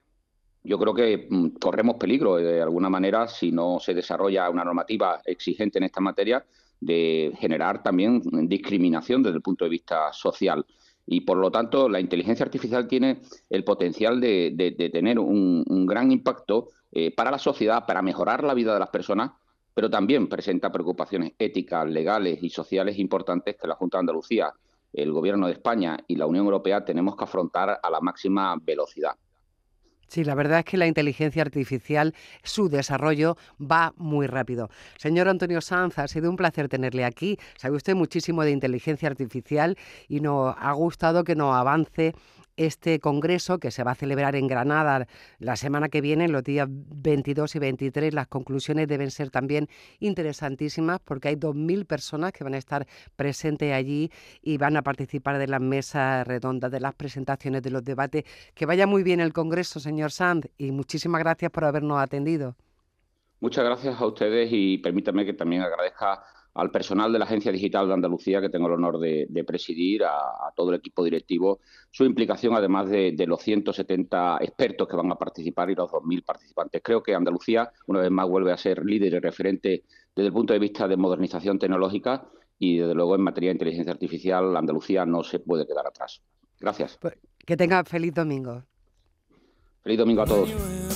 yo 0.64 0.80
creo 0.80 0.94
que 0.94 1.28
mm, 1.30 1.48
corremos 1.60 1.96
peligro 1.96 2.38
de 2.38 2.62
alguna 2.62 2.90
manera 2.90 3.28
si 3.28 3.52
no 3.52 3.80
se 3.80 3.94
desarrolla 3.94 4.50
una 4.50 4.64
normativa 4.64 5.22
exigente 5.26 5.78
en 5.80 5.84
esta 5.84 6.02
materia 6.02 6.46
de 6.80 7.34
generar 7.38 7.82
también 7.82 8.22
discriminación 8.48 9.24
desde 9.24 9.38
el 9.38 9.42
punto 9.42 9.66
de 9.66 9.72
vista 9.72 10.14
social 10.14 10.66
y 11.08 11.22
por 11.22 11.38
lo 11.38 11.50
tanto 11.50 11.88
la 11.88 12.02
inteligencia 12.02 12.46
artificial 12.46 12.88
tiene 12.88 13.22
el 13.50 13.64
potencial 13.64 14.20
de, 14.20 14.76
tener 14.94 15.18
un, 15.18 15.64
gran 15.88 16.12
impacto 16.12 16.70
eh, 16.92 17.12
para 17.12 17.32
la 17.32 17.40
sociedad, 17.40 17.86
para 17.88 18.02
mejorar 18.02 18.44
la 18.44 18.54
vida 18.54 18.74
de 18.74 18.80
las 18.80 18.90
personas, 18.90 19.32
pero 19.74 19.90
también 19.90 20.28
presenta 20.28 20.72
preocupaciones 20.72 21.34
éticas, 21.40 21.88
legales 21.88 22.44
y 22.44 22.50
sociales 22.50 23.00
importantes 23.00 23.56
que 23.56 23.68
la 23.68 23.76
Junta 23.76 23.98
de 23.98 24.02
Andalucía, 24.02 24.54
el 24.92 25.12
Gobierno 25.14 25.48
de 25.48 25.54
España 25.54 25.98
y 26.08 26.16
la 26.16 26.28
Unión 26.28 26.46
Europea 26.46 26.84
tenemos 26.84 27.16
que 27.16 27.24
afrontar 27.24 27.80
a 27.82 27.90
la 27.90 28.02
máxima 28.02 28.56
velocidad. 28.62 29.16
Sí, 30.08 30.24
la 30.24 30.36
verdad 30.36 30.60
es 30.60 30.66
que 30.66 30.78
la 30.78 30.88
inteligencia 30.88 31.42
artificial, 31.42 32.16
su 32.44 32.70
desarrollo 32.70 33.38
va 33.60 33.94
muy 33.98 34.26
rápido. 34.26 34.70
Señor 34.98 35.28
Antonio 35.28 35.60
Sanz, 35.60 36.00
ha 36.00 36.08
sido 36.08 36.30
un 36.30 36.38
placer 36.38 36.70
tenerle 36.70 37.04
aquí. 37.04 37.38
Sabe 37.58 37.76
usted 37.76 37.94
muchísimo 37.94 38.44
de 38.44 38.52
inteligencia 38.52 39.10
artificial 39.10 39.78
y 40.08 40.22
nos 40.22 40.56
ha 40.58 40.72
gustado 40.72 41.26
que 41.26 41.36
nos 41.36 41.54
avance 41.54 42.16
este 42.58 43.00
congreso 43.00 43.60
que 43.60 43.72
se 43.72 43.84
va 43.84 43.92
a 43.92 43.96
celebrar 43.96 44.36
en 44.36 44.48
Granada 44.48 45.08
la 45.40 45.56
semana 45.56 45.90
que 45.90 46.02
viene, 46.02 46.28
los 46.28 46.44
días 46.44 46.68
22 46.70 47.56
y 47.56 47.60
23. 47.60 48.14
Las 48.14 48.28
conclusiones 48.28 48.88
deben 48.88 49.12
ser 49.12 49.30
también 49.30 49.70
interesantísimas 50.00 51.00
porque 51.00 51.30
hay 51.30 51.36
2.000 51.36 51.86
personas 51.86 52.34
que 52.34 52.44
van 52.44 52.56
a 52.56 52.58
estar 52.58 52.86
presentes 53.16 53.74
allí 53.74 54.12
y 54.42 54.58
van 54.58 54.76
a 54.76 54.82
participar 54.82 55.38
de 55.38 55.48
las 55.48 55.62
mesas 55.62 56.28
redondas, 56.28 56.72
de 56.72 56.80
las 56.80 56.96
presentaciones, 56.96 57.62
de 57.62 57.72
los 57.72 57.84
debates. 57.84 58.26
Que 58.54 58.66
vaya 58.66 58.88
muy 58.88 59.04
bien 59.04 59.20
el 59.20 59.34
congreso, 59.34 59.80
señor 59.80 60.12
Sanz, 60.12 60.48
y 60.58 60.72
muchísimas 60.72 61.20
gracias 61.20 61.52
por 61.52 61.64
habernos 61.64 62.00
atendido. 62.00 62.56
Muchas 63.40 63.64
gracias 63.64 64.02
a 64.02 64.06
ustedes 64.06 64.50
y 64.52 64.80
permítame 64.80 65.24
que 65.24 65.34
también 65.34 65.62
agradezca 65.62 66.24
al 66.58 66.72
personal 66.72 67.14
de 67.14 67.20
la 67.20 67.26
Agencia 67.26 67.52
Digital 67.52 67.88
de 67.88 67.94
Andalucía, 67.94 68.42
que 68.42 68.50
tengo 68.50 68.66
el 68.66 68.74
honor 68.74 69.00
de, 69.00 69.44
presidir, 69.46 70.04
a, 70.04 70.52
todo 70.56 70.72
el 70.72 70.78
equipo 70.78 71.04
directivo, 71.04 71.60
su 71.92 72.04
implicación, 72.04 72.56
además 72.56 72.90
de, 72.90 73.16
los 73.28 73.42
170 73.44 74.40
expertos 74.42 74.88
que 74.88 74.96
van 74.96 75.12
a 75.12 75.16
participar 75.16 75.70
y 75.70 75.76
los 75.76 75.92
2.000 75.92 76.26
participantes. 76.26 76.82
Creo 76.84 77.04
que 77.04 77.14
Andalucía, 77.14 77.72
una 77.86 78.00
vez 78.00 78.10
más, 78.10 78.28
vuelve 78.28 78.52
a 78.52 78.58
ser 78.58 78.84
líder 78.84 79.14
y 79.14 79.20
referente 79.20 79.84
desde 80.16 80.28
el 80.28 80.34
punto 80.34 80.54
de 80.54 80.60
vista 80.60 80.88
de 80.88 80.98
modernización 80.98 81.60
tecnológica 81.60 82.28
y, 82.58 82.80
desde 82.80 82.96
luego, 82.96 83.14
en 83.14 83.22
materia 83.22 83.50
de 83.50 83.56
inteligencia 83.56 83.94
artificial, 83.94 84.58
Andalucía 84.58 85.06
no 85.06 85.24
se 85.24 85.38
puede 85.38 85.68
quedar 85.68 85.86
atrás. 85.86 86.24
Gracias. 86.60 86.98
Pues, 87.00 87.14
que 87.46 87.56
tenga 87.56 87.84
feliz 87.84 88.16
domingo. 88.16 88.64
Feliz 89.84 90.00
domingo 90.00 90.24
a 90.24 90.26
todos. 90.26 90.87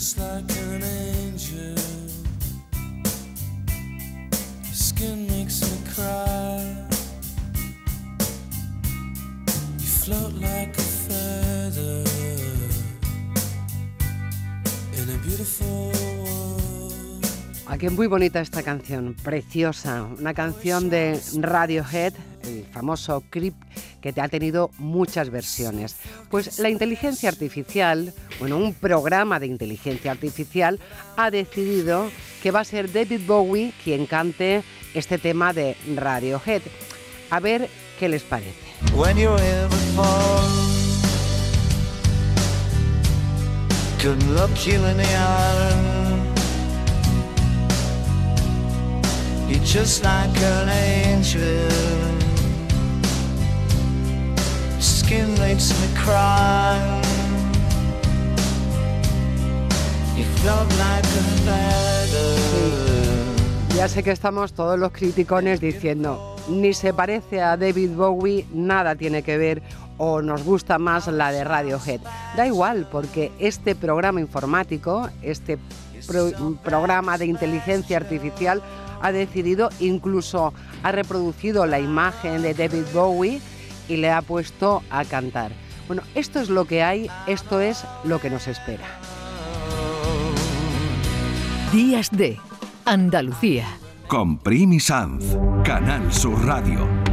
Just 0.00 0.18
like 0.18 0.44
an 0.56 0.82
angel. 0.82 1.74
Your 4.64 4.72
skin 4.72 5.26
makes 5.26 5.62
me 5.62 5.76
cry. 5.94 6.86
You 9.78 9.86
float 9.86 10.32
like 10.34 10.78
a 10.78 10.86
feather 11.06 12.04
in 14.96 15.10
a 15.10 15.18
beautiful 15.26 15.90
world. 16.22 17.26
Aquí 17.66 17.86
es 17.86 17.92
muy 17.92 18.06
bonita 18.06 18.40
esta 18.40 18.62
canción, 18.62 19.16
preciosa. 19.22 20.04
Una 20.04 20.34
canción 20.34 20.88
de 20.88 21.20
Radiohead, 21.40 22.14
el 22.44 22.64
famoso 22.72 23.24
Creep 23.28 23.54
que 24.00 24.12
te 24.12 24.20
ha 24.20 24.28
tenido 24.28 24.70
muchas 24.78 25.30
versiones. 25.30 25.96
Pues 26.30 26.58
la 26.58 26.70
inteligencia 26.70 27.28
artificial, 27.28 28.12
bueno, 28.38 28.56
un 28.56 28.74
programa 28.74 29.40
de 29.40 29.46
inteligencia 29.46 30.10
artificial 30.10 30.80
ha 31.16 31.30
decidido 31.30 32.10
que 32.42 32.50
va 32.50 32.60
a 32.60 32.64
ser 32.64 32.92
David 32.92 33.20
Bowie 33.26 33.72
quien 33.84 34.06
cante 34.06 34.62
este 34.94 35.18
tema 35.18 35.52
de 35.52 35.76
Radiohead. 35.94 36.62
A 37.30 37.40
ver 37.40 37.68
qué 37.98 38.08
les 38.08 38.22
parece. 38.22 38.54
Ya 63.76 63.88
sé 63.88 64.02
que 64.04 64.12
estamos 64.12 64.52
todos 64.52 64.78
los 64.78 64.92
criticones 64.92 65.60
diciendo, 65.60 66.36
ni 66.48 66.74
se 66.74 66.94
parece 66.94 67.42
a 67.42 67.56
David 67.56 67.90
Bowie, 67.96 68.46
nada 68.52 68.94
tiene 68.94 69.22
que 69.22 69.36
ver 69.36 69.62
o 69.98 70.22
nos 70.22 70.44
gusta 70.44 70.78
más 70.78 71.08
la 71.08 71.32
de 71.32 71.42
Radiohead. 71.44 72.00
Da 72.36 72.46
igual, 72.46 72.86
porque 72.90 73.32
este 73.40 73.74
programa 73.74 74.20
informático, 74.20 75.08
este 75.22 75.58
pro- 76.06 76.56
programa 76.62 77.18
de 77.18 77.26
inteligencia 77.26 77.96
artificial, 77.96 78.62
ha 79.02 79.10
decidido, 79.12 79.70
incluso 79.80 80.52
ha 80.82 80.92
reproducido 80.92 81.66
la 81.66 81.80
imagen 81.80 82.42
de 82.42 82.54
David 82.54 82.84
Bowie 82.94 83.40
y 83.90 83.96
le 83.96 84.10
ha 84.10 84.22
puesto 84.22 84.82
a 84.88 85.04
cantar. 85.04 85.50
Bueno, 85.88 86.02
esto 86.14 86.40
es 86.40 86.48
lo 86.48 86.64
que 86.64 86.82
hay, 86.82 87.10
esto 87.26 87.60
es 87.60 87.84
lo 88.04 88.20
que 88.20 88.30
nos 88.30 88.46
espera. 88.46 88.86
Días 91.72 92.10
de 92.12 92.38
Andalucía. 92.84 93.66
Con 94.06 94.38
Primi 94.38 94.80
Sanz, 94.80 95.36
Canal 95.64 96.12
Sur 96.12 96.46
Radio. 96.46 97.09